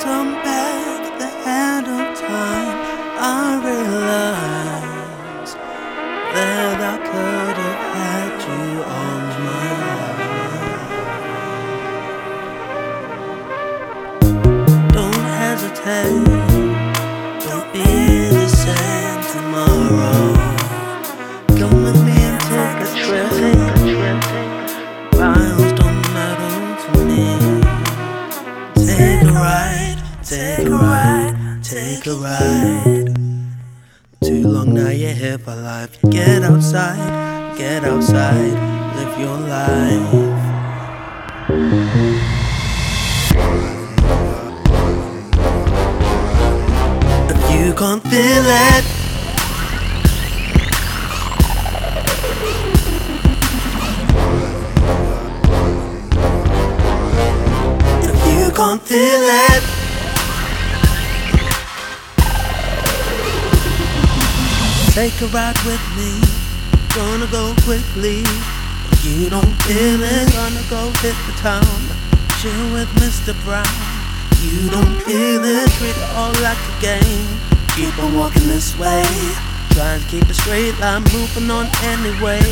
[0.00, 2.78] turn back the hand of time,
[3.18, 5.54] I realize
[6.34, 8.68] that I could have had you
[9.02, 9.66] on my
[14.20, 14.92] own.
[14.92, 16.27] Don't hesitate,
[31.68, 33.14] take a ride.
[34.24, 36.00] Too long now you're here for life.
[36.08, 38.54] Get outside, get outside,
[38.96, 40.14] live your life.
[47.32, 48.84] If you can't feel it,
[58.08, 59.77] if you can't feel it.
[64.98, 66.10] Take a ride with me,
[66.90, 68.26] gonna go quickly.
[68.90, 71.78] If you don't feel it, gonna go hit the town.
[72.42, 73.30] Chill with Mr.
[73.44, 73.62] Brown.
[74.42, 77.28] You don't feel it, treat it all like a game.
[77.76, 79.06] Keep on walking this way.
[79.70, 82.42] Trying to keep a straight line, moving on anyway.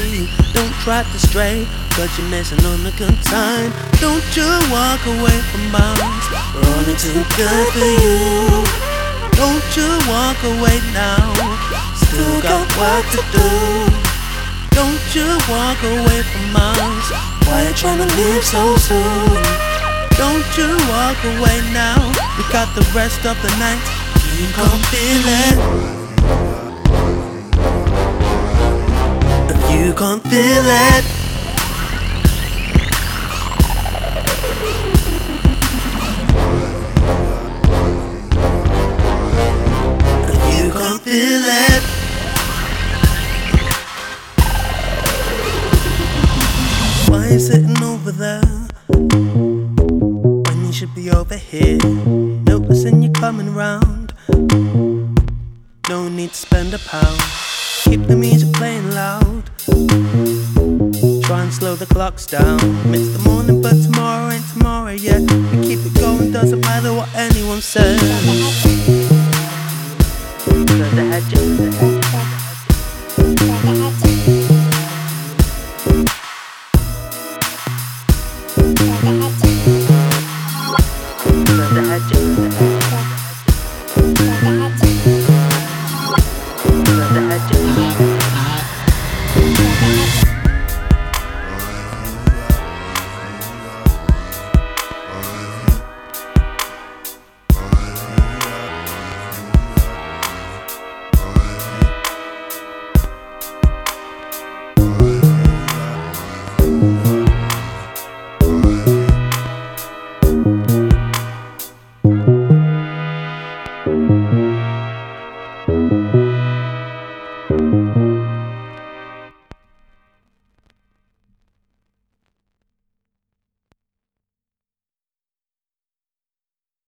[0.54, 1.66] Don't try to stray,
[1.98, 3.74] but you're missing on the good time.
[3.98, 6.26] Don't you walk away from bounds.
[6.54, 8.62] We're only too good for you.
[9.34, 11.55] Don't you walk away now.
[12.16, 13.48] Still got work to do.
[14.72, 17.12] Don't you walk away from us.
[17.44, 19.36] Why you trying to leave so soon?
[20.16, 22.00] Don't you walk away now.
[22.38, 23.84] We got the rest of the night.
[24.32, 25.58] You can't feel it.
[29.52, 31.05] If you can't feel it.
[50.86, 51.78] Should be over here?
[51.78, 54.12] Noticing you coming round.
[55.88, 57.20] No need to spend a pound.
[57.84, 59.50] Keep the music playing loud.
[61.24, 62.58] Try and slow the clocks down.
[62.90, 65.20] Miss the morning, but tomorrow ain't tomorrow yet.
[65.20, 68.65] We keep it going, doesn't matter what anyone says.